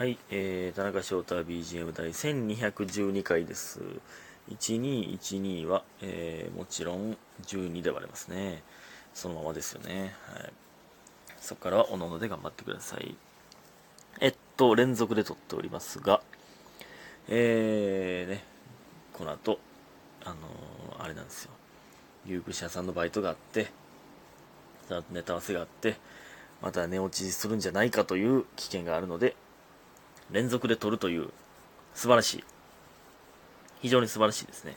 [0.00, 3.80] はい、えー、田中翔太 BGM 第1212回です。
[4.48, 8.62] 1212は、えー、もちろん12で割れますね。
[9.12, 10.14] そのままですよね。
[10.24, 10.52] はい。
[11.38, 13.14] そこからはおのおので頑張ってください。
[14.20, 16.22] えっと、連続で撮っておりますが、
[17.28, 18.44] えー、ね、
[19.12, 19.58] この後、
[20.24, 21.50] あのーあれなんですよ。
[22.26, 23.70] 牛串屋さんのバイトがあって、
[25.10, 25.96] ネタ合わせがあって、
[26.62, 29.36] また寝落ちするんじゃないかという危険があるので、
[30.32, 31.30] 連続で撮るという
[31.94, 32.44] 素晴らしい。
[33.82, 34.76] 非常に素晴らしいですね。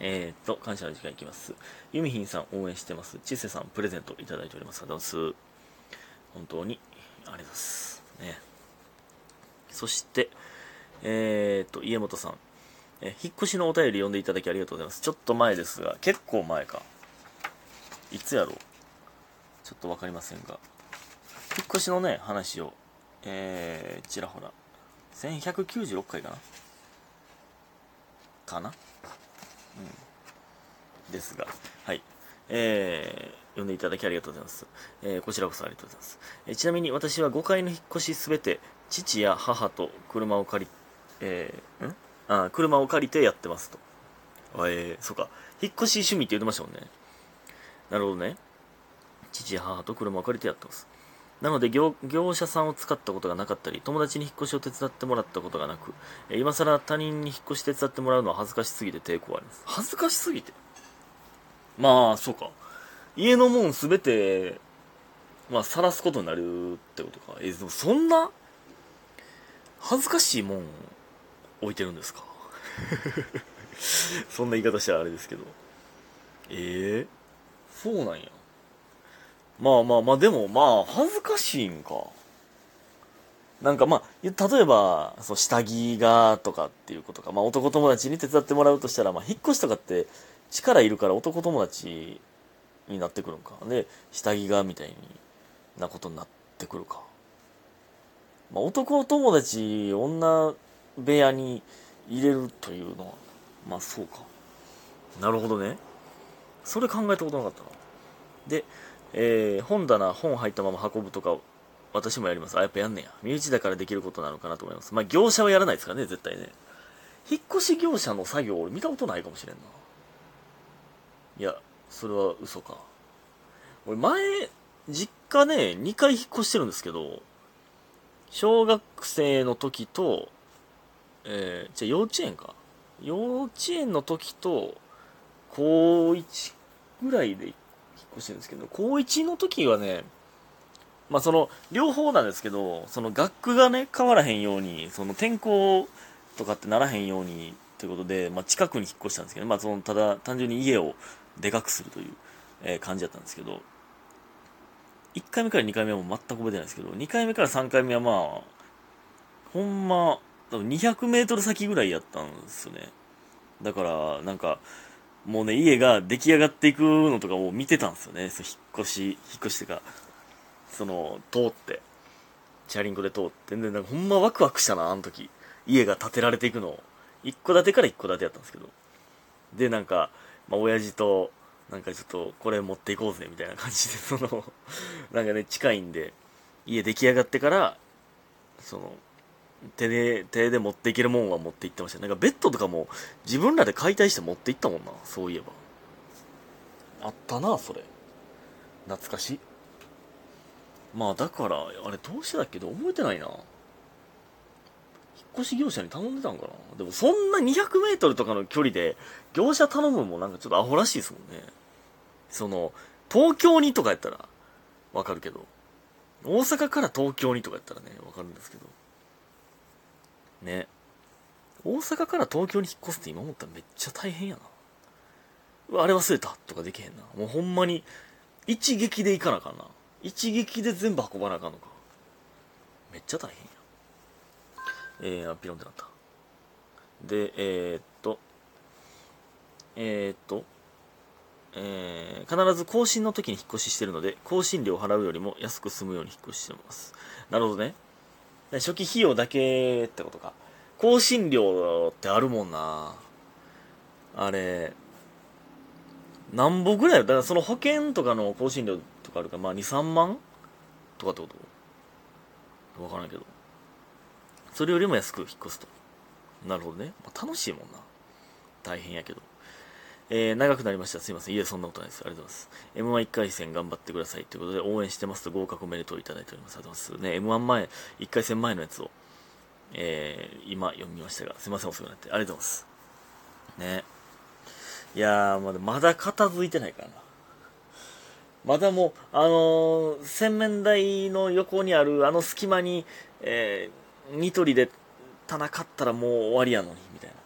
[0.00, 1.54] うん、えー、っと、感謝の時間いきます。
[1.92, 3.18] ユミヒンさん応援してます。
[3.24, 4.82] チセさんプレゼントいただいております。
[4.82, 5.36] ありがとうございます。
[6.34, 6.80] 本当に
[7.26, 8.02] ありがとうございます。
[8.20, 8.38] ね。
[9.70, 10.30] そして、
[11.02, 12.34] えー、っと、家元さん。
[13.02, 15.00] え引っ越しのお便り読んでいただきありがとうございます。
[15.00, 16.82] ちょっと前ですが、結構前か。
[18.12, 18.56] いつやろう
[19.64, 20.58] ちょっとわかりませんが。
[21.56, 22.74] 引っ越しのね、話を、
[23.24, 24.50] えー、ちらほら。
[25.14, 26.36] 1196回かな？
[28.46, 28.72] かな？
[31.08, 31.12] うん。
[31.12, 31.46] ですが、
[31.84, 32.02] はい。
[32.48, 34.66] えー、読んでいただきありがとうございます。
[35.02, 36.18] えー、こちらこそありがとうございます。
[36.46, 40.70] えーちなみに私は5階の引っ越しすべて、父や母と車を借り、
[41.20, 41.96] えー、ん？
[42.28, 43.78] あ、車を借りてやってますと。
[44.56, 45.28] あえー、そうか。
[45.60, 46.80] 引っ越し趣味って言ってましたもんね。
[47.90, 48.36] なるほどね。
[49.32, 50.88] 父や母と車を借りてやってます。
[51.40, 55.94] なので業、業者さんを使ったことがなかったり、友達に引っ越しを手伝ってもらったことがなく、
[56.28, 59.62] えー今更他人に引っ越し手伝ってもらうのは恥ずかしすぎて抵抗あります。
[59.64, 60.52] 恥ずかしすぎて？
[61.78, 62.50] まあ、そうか。
[63.16, 64.60] 家のもんすべて、
[65.50, 67.38] まあ、晒すことになるってことか。
[67.40, 68.30] えーでもそんな、
[69.80, 70.64] 恥ずかしいもん
[71.62, 72.22] 置いてるんですか？
[74.28, 75.44] そんな言い方したらあれですけど。
[76.50, 77.20] ええ
[77.74, 78.28] そうなんや。
[79.60, 82.06] まあまあまあ、でもまあ、恥ずかしいんか。
[83.60, 84.30] なんかまあ、例
[84.62, 90.06] えば、そう、下着がとかっていうことか、まあ男友達に手伝ってもらうとしたら、まあ引っ越しとかって
[90.50, 92.20] 力いるから男友達
[92.88, 93.52] になってくるんか。
[93.68, 94.94] で、下着がみたい
[95.78, 97.02] なことになってくるか。
[98.52, 100.54] まあ男友達、女
[100.96, 101.62] 部屋に
[102.08, 103.14] 入れるというのは、
[103.68, 104.20] まあそうか。
[105.20, 105.76] なるほどね。
[106.64, 107.68] それ考えたことなかったな。
[108.48, 108.64] で、
[109.12, 111.36] えー本棚、本入ったまま運ぶとか、
[111.92, 112.56] 私もやります。
[112.56, 113.12] あ、やっぱやんねや。
[113.22, 114.94] 身内だからできることなのかなと思います。
[114.94, 116.50] まあ、業者はやらないですからね、絶対ね。
[117.28, 119.62] 引っ越し業者の作業、俺見たことないかもしれんな。
[121.38, 121.56] いや、
[121.88, 122.78] それは嘘か。
[123.86, 124.50] 俺前、
[124.88, 127.22] 実家ね、2回引っ越してるんですけど、
[128.30, 130.28] 小学生の時と、
[131.24, 132.54] えー、じゃあ幼稚園か。
[133.02, 134.76] 幼稚園の時と、
[135.50, 136.54] 高1
[137.02, 137.54] ぐらいで引っ
[138.12, 140.04] 越してるんですけど、高1の時はね、
[141.08, 145.88] まあその、両方なんですけど、その学区がね、変わらへんように、その転校
[146.36, 150.94] とかってならへんように、ということで、まあ近くに引っ越したんですけど、まあその、ただ単純に家を
[151.40, 152.06] でかくするという、
[152.62, 153.60] えー感じだったんですけど、
[155.14, 158.42] 1回目から2回目はもう全く覚えてないですけど、2回目から3回目はまあ、
[159.52, 162.88] ほんま、200メートル先ぐらいやったんですよね。
[163.62, 164.58] だから、なんか、
[165.26, 168.30] もうね、家が出来上がっていくのとかを見てたんですよね。
[168.30, 169.82] そ引っ越し、引っ越しってか、
[170.70, 171.80] その、通って、
[172.68, 175.28] チャリンコで通って、で、なんかほんまワクワクしたな、あの時。
[175.66, 176.80] 家が建てられていくのを。
[177.22, 178.68] 一戸建てから一戸建てやったんですけど。
[179.54, 180.10] で、なんか、
[180.48, 181.30] まあ、親父と、
[181.70, 184.44] なんかちょっと、これ持っていこうぜ、みたいな感じで、 その、
[185.12, 186.12] なんかね、近いんで、
[186.66, 187.76] 家出来上がってから、
[188.60, 188.94] その、
[189.76, 191.98] 手で、手で持っていけるもんは持って行ってました。
[191.98, 192.88] なんかベッドとかも
[193.26, 195.46] 自分らで解体して持って行ったもんな、そういえば。
[197.02, 197.82] あったな、それ。
[198.86, 199.40] 懐かしい。
[200.94, 202.58] まあだから、あれどうしてだっけ？
[202.58, 203.26] ど覚えてないな。
[203.26, 203.36] 引っ
[205.34, 206.52] 越し業者に頼んでたんかな。
[206.76, 208.96] でもそんな200メートルとかの距離で
[209.32, 211.44] 業者頼むもなんかちょっとアホらしいですもんね。
[212.30, 212.72] その、
[213.12, 214.28] 東京にとかやったら
[214.92, 215.46] わかるけど、
[216.24, 218.66] 大阪から東京にとかやったらね、わかるんですけど。
[220.42, 220.66] ね。
[221.64, 225.82] 大阪から東京に引っ越すって今思ったらめっちゃ大変やな。
[225.82, 227.02] あれ忘れたとかできへんな。
[227.16, 227.84] もうほんまに、
[228.46, 229.66] 一撃で行かなあかんな。
[230.02, 231.66] 一撃で全部運ばなあかんのか。
[232.92, 235.24] めっちゃ大変や。
[235.24, 235.86] えー、ピロンってなった。
[237.04, 238.18] で、えー、っと、
[239.76, 240.44] えー、っと、
[241.54, 246.94] えー、必ず更新の時に引っ越ししてるので、更新料を払うよりも安く済むように引っ越ししてます。
[247.30, 247.74] なるほどね。
[248.52, 250.32] 初期費用だけってことか。
[250.78, 252.94] 更新料ってあるもんな。
[254.16, 254.72] あれ、
[256.32, 260.18] なんぼぐらいだからその保険とかの更新料とかあるか、まあ2、3万
[260.98, 261.28] とかってこ
[262.76, 262.82] と？
[262.82, 263.22] わからんけど。
[264.52, 265.68] それよりも安く引っ越すと。
[266.46, 266.92] なるほどね。
[267.04, 267.78] まあ、楽しいもんな。
[268.62, 269.20] 大変やけど。
[270.12, 270.98] えー、長くなりました。
[270.98, 271.34] すいません。
[271.36, 272.02] いえ、そんなことないです。
[272.04, 273.06] ありがとうございます。
[273.06, 274.24] M11 回戦頑張ってください。
[274.24, 276.56] ということで、応援してますと合格おめでとういただいております。
[276.56, 277.20] ありがとうございます。
[277.20, 277.68] ね、M1 前、
[278.00, 278.90] 1回戦前のやつを、
[279.72, 282.10] えー、今読みましたが、すいません、遅くなって。
[282.10, 282.66] ありがとうございます。
[283.58, 283.84] ね。
[284.96, 286.94] いやー、まだ、まだ片付いてないからな。
[288.44, 292.84] まだもう、あのー、洗面台の横にあるあの隙間に、
[293.20, 294.70] えー、ニトリで
[295.28, 297.16] 棚買ったらもう終わりやのに、みたいな。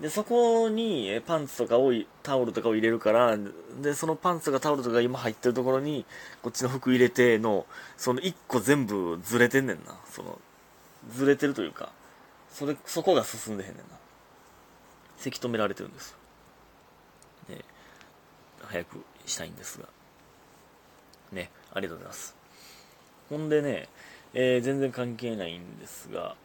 [0.00, 1.92] で、そこにパンツとかを、
[2.22, 3.36] タオルとかを入れるから、
[3.82, 6.06] で、そのパンツとかタオルとか今入ってるところに、
[6.42, 7.66] こっちの服入れての、
[7.98, 9.94] その1個全部ずれてんねんな。
[10.10, 10.38] その、
[11.12, 11.92] ずれてるというか、
[12.50, 13.82] それ、そこが進んでへんねんな。
[15.18, 16.16] せき止められてるんですよ。
[17.50, 17.64] ね、
[18.62, 19.86] 早くしたいんですが。
[21.32, 22.34] ね、ありがとうございます。
[23.28, 23.88] ほんでね、
[24.32, 26.36] えー、全然関係ないんですが、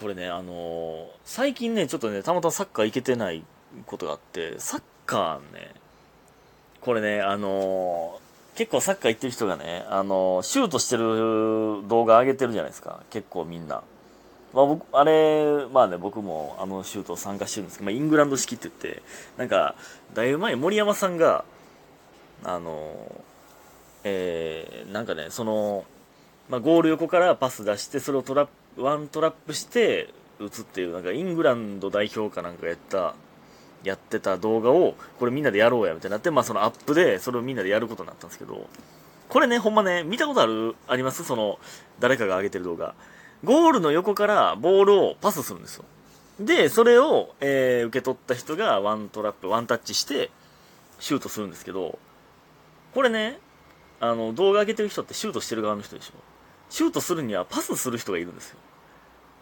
[0.00, 3.44] これね、あのー、最近ね、ちょっとね、たまたまサッカー行けてない
[3.86, 5.74] ことがあって、サッカーね、
[6.80, 13.02] これね、あのー、結構サッカー行ってる人がね、あのシュートしてる動画上げてるじゃないですか。
[13.10, 13.82] 結構みんな。
[14.52, 19.02] まあ僕、あれ、まあね、僕もあのシュート参加してるんですけど、まあイングランド式って言って、
[19.36, 19.76] なんか、
[20.14, 21.44] だいぶ前森山さんが、
[22.42, 22.92] あの
[24.04, 25.84] えー、なんかね、その、
[26.48, 33.14] まあゴール横からパス出して、それをトラッ、ワントラップして打つっていうなんかイングランド代表かなんかやった
[33.82, 38.68] やってた動画をこれみんなでやろうやみたいになってまあそのアップでそれをみんなでやることになったんですけど
[39.28, 41.58] これねほんまね見たことあるありますその
[41.98, 42.94] 誰かが上げてる動画。
[43.42, 45.84] ゴールの横からボールをパスするんですよ。
[46.40, 50.30] でそれを、えー、受け取った人がワントラップワンタッチして
[50.98, 51.98] シュートするんですけど
[52.94, 53.38] これね
[53.98, 56.12] あの動画上げてる人ってシュートしてる側の人でしょ。
[56.70, 58.58] シュートするにはパスする人がいるんですよ。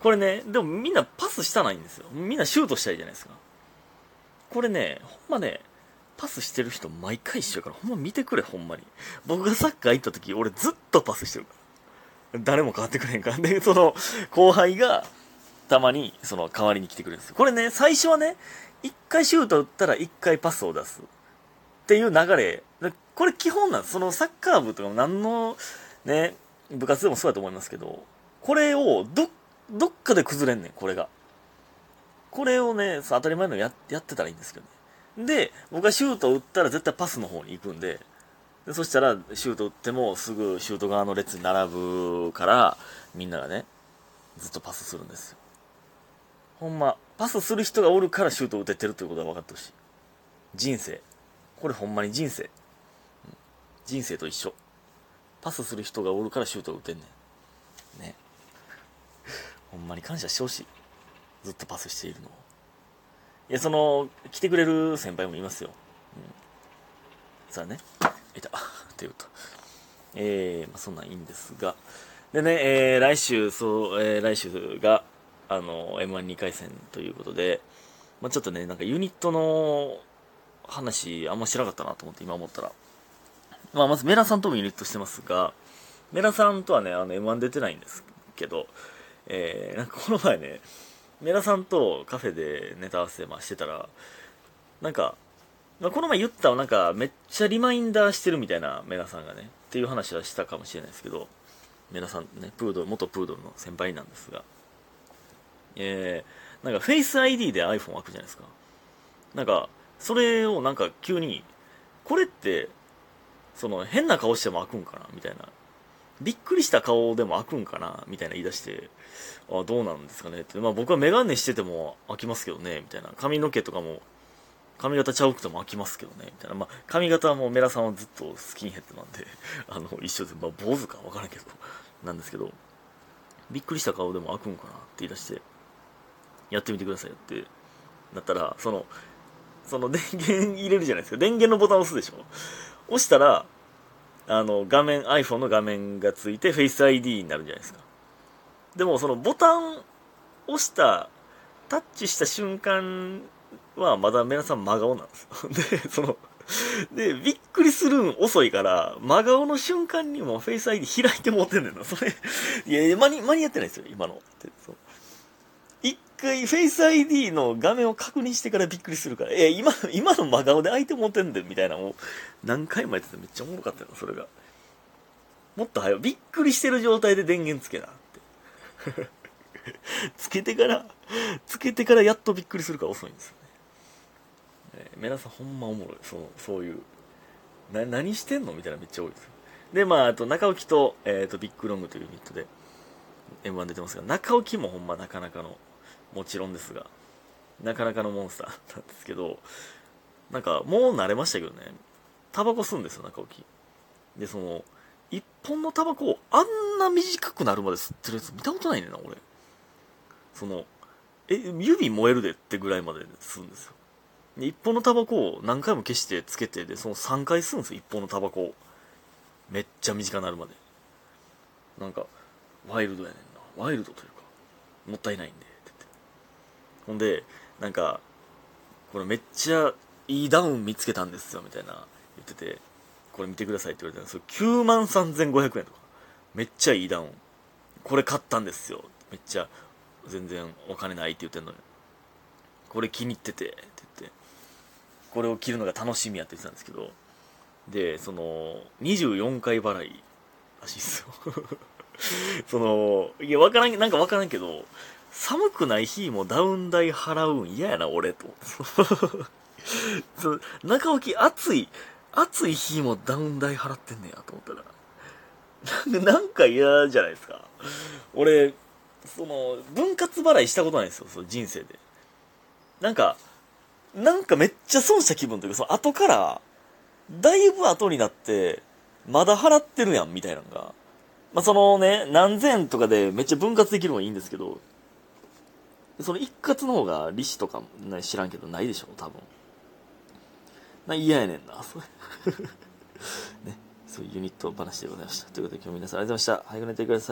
[0.03, 2.07] これね、でもみんなパスしたないんですよ。
[2.13, 3.33] みんなシュートしたいじゃないですか。
[4.51, 5.61] これね、ほんまね、
[6.17, 8.83] パスしてる人毎回一緒やから、ほんま見てくれ、ほんまに。
[9.27, 11.53] 僕がサッカー行った時、俺ずっとパスしてるか
[12.35, 12.41] ら。
[12.41, 13.39] 誰も変わってくれへんから。
[13.39, 13.95] で、その、
[14.31, 15.07] 後輩が、
[15.69, 17.35] たまに、その、代わりに来てくれるんですよ。
[17.37, 18.37] これね、最初はね、
[18.83, 21.01] 一回シュート打ったら一回パスを出す。
[21.01, 22.63] っていう流れ。
[23.15, 23.93] これ基本なんです。
[23.95, 25.57] そのサッカー部とかも何の、
[26.05, 26.37] ね、
[26.71, 28.05] 部活でもそうだと思いますけど、
[28.43, 29.29] これをど、
[29.71, 31.09] どっかで崩れんねん、これが。
[32.31, 34.67] これをね、当たり前のややってたらいいんですけど
[35.17, 35.27] ね。
[35.27, 38.01] で、僕がシュート打ったら絶対パスの方に行くんで、
[38.67, 42.77] でそしたらシュート打ってもすぐシュート側の列に並ぶから、
[43.15, 43.65] みんながね、
[44.37, 45.39] ずっとパスするんですよ。
[46.61, 49.73] ほんま、パスする人がおるからシュート打ててるということは分かってほしい。
[50.55, 51.01] 人生。
[51.61, 52.51] これほんまに人生。
[53.87, 54.55] 人生と一緒。
[55.41, 57.03] パスする人がおるからシュートを打てんね
[58.01, 58.03] ん。
[58.03, 58.15] ね。
[59.71, 60.67] ほんまに感謝してほしい。
[61.45, 62.29] ずっとパスしているの。
[63.51, 65.71] いや、その、来てくれる先輩もいますよ。
[66.17, 67.53] うん。
[67.53, 67.79] さあね。
[68.35, 68.49] いた。
[68.51, 68.53] っ
[68.97, 69.27] て言うと。
[70.15, 71.75] えー、まあ、そんなんいいんですが。
[72.33, 75.05] でね、えー、来週、そう、えー、来週が、
[75.49, 77.61] あの、M12 回戦ということで、
[78.21, 79.99] まあ、ちょっとね、なんかユニットの
[80.67, 82.73] 話、あんま知らなかったなと思って今思ったら。
[83.73, 85.53] まあ、まずメラさんともユニットしてますが、
[86.13, 88.03] メラさんとはね、あの、M1 出てないんです
[88.37, 88.67] けど、
[89.27, 90.61] えー、なんかこの前ね、
[91.21, 93.89] メラさんとカフェでネタ合わせ、まあ、してたら、
[94.81, 95.15] なんか、
[95.81, 101.29] まあ、この前言ったなんか、めっちゃリマインダーしてるみたいなメラさんがね、っていう話はしたかもしれないですけど、
[101.93, 104.43] メラさんね、プードル、元プードルの先輩なんですが、
[105.77, 108.45] えー、なんかフェイス ID で iPhone 開くじゃないですか。
[109.35, 111.45] なんか、それをなんか急に、
[112.05, 112.69] これって
[113.59, 115.49] その変な顔しても開くんかなみたいな。
[116.23, 118.05] びっくりした顔でも開くんかな？
[118.07, 118.89] みたいな言い出して、
[119.51, 120.59] あどうなんですかねって。
[120.59, 123.11] まあ僕はメガネしてても開きますけどね、みたいな。
[123.17, 124.01] 髪の毛とかも、
[124.79, 126.57] 髪型ちゃうくても開きますけどね、みたいな。
[126.57, 129.27] まあ髪型はもうメラさんはずっとスキンヘッドなんで、
[129.69, 131.45] あの、一緒で、まあ坊主かわからんけど、
[132.05, 132.53] なんですけど、
[133.51, 135.43] びっくりした顔でも開くんかなって言い出して、
[136.51, 137.45] やってみてくださいって
[138.15, 138.87] なったら、その、
[139.67, 141.19] その電源入れるじゃないですか。
[141.19, 142.25] 電源のボタン押すでしょ。
[142.89, 143.45] 押したら、
[144.27, 147.81] あの、画面、iPhone の画面がついて Face ID になるんじゃないですか。
[148.77, 149.83] でも、そのボタン
[150.47, 151.09] 押した、
[151.69, 153.23] タッチした瞬間
[153.77, 155.29] はまだ皆さん真顔なんです
[155.73, 155.79] よ。
[155.81, 156.17] で、その、
[156.93, 161.85] で、びっくりするん遅いから、真顔の瞬間にも Face ID 開いて持ってんねんな。
[161.85, 162.15] それ、
[162.67, 164.15] いやいや、間に、間に合ってないですよ、今の。
[164.15, 164.49] って
[166.21, 171.95] 回フェイス ID の画面を確認してからびっくりするから、え、今、今の真顔で相手持てんでみたいなもう、
[172.45, 174.27] 何回もやっててめっちゃおもろかったよ、それが。
[175.57, 175.99] もっと早い。
[176.01, 179.09] びっくりしてる状態で電源つけなって。
[180.17, 180.87] つけてから、
[181.47, 183.49] つけてからやっとびっくりするから遅いんですよね。
[184.75, 185.99] えー、メラさんほんまおもろい。
[186.03, 186.79] そう、そういう。
[187.73, 189.31] な、何してんのみたいなめっちゃ多いですよ。
[189.73, 192.47] で、まあ、あと中置きと、えっ、と、ビッグロングというユニットで
[193.45, 195.57] M1 出てますが、中置きもほんまなかなかの、
[196.15, 196.87] もちろんですが、
[197.63, 199.39] なかなかのモンスターなんですけど、
[200.31, 201.73] なんかもう慣れましたけどね、
[202.33, 203.45] タバコ吸うんですよ、中置き。
[204.19, 204.65] で、その、
[205.11, 209.17] 一本のタバコをあんな短くなるまで吸ってるやつ見たことないねんな、俺。
[210.35, 210.65] その、
[211.29, 213.73] え、指燃えるでってぐらいまで吸うんですよ。
[214.37, 218.55] で、一本のタバコを何回も消してつけて、で、その3回吸うんですよ、一本のタバコを。
[219.51, 220.55] めっちゃ短くなるまで。
[221.79, 222.07] なんか、
[222.69, 223.65] ワイルドやねんな。
[223.65, 224.13] ワイルドというか、
[224.87, 225.47] もったいないんで、
[226.89, 227.23] ほんで、
[227.61, 228.01] なんか、
[228.93, 229.75] これめっちゃ
[230.09, 231.75] いいダウン見つけたんですよ、みたいな
[232.17, 232.59] 言ってて、
[233.13, 235.79] これ見てくださいって言われたんです9万3500円とか。
[236.35, 237.09] めっちゃいいダウン。
[237.85, 238.83] これ買ったんですよ。
[239.11, 239.49] めっちゃ、
[240.07, 241.59] 全然お金ないって言ってんのに。
[242.71, 243.57] これ気に入ってて、って
[244.01, 244.13] 言って。
[245.11, 246.91] これを着るのが楽しみやって言ってたんですけど、
[247.69, 250.03] で、その、24回払い
[250.63, 251.35] らしいっすよ。
[252.49, 254.65] その、いや、わからん、なんかわからんけど、
[255.11, 258.27] 寒くない日もダウン代払うん嫌やな、俺と。
[260.19, 261.69] そ中置き暑い、
[262.13, 267.45] 暑い日もダウン代払ってんねやと思ったら、なんか嫌じゃないですか。
[268.15, 268.55] 俺、
[269.07, 271.79] その、分割払いしたことないんですよ、その人生で。
[272.81, 273.17] なんか、
[273.95, 276.41] なんかめっちゃ損した気分というか、その後から、
[277.11, 278.63] だいぶ後になって、
[279.09, 280.73] まだ払ってるやん、みたいなのが。
[281.33, 284.61] まあ、そのね、何千とかでめっちゃ分割できるのはいいんですけど、
[286.01, 289.21] その一括の方が利子とか、ね、知らんけどないでしょ、多分。
[290.87, 291.85] な、嫌やねんな、それ。
[293.45, 295.31] ね、そういうユニット話でございました。
[295.31, 296.51] ということで今日皆さんありがとうございました。
[296.51, 297.07] 早く寝てください。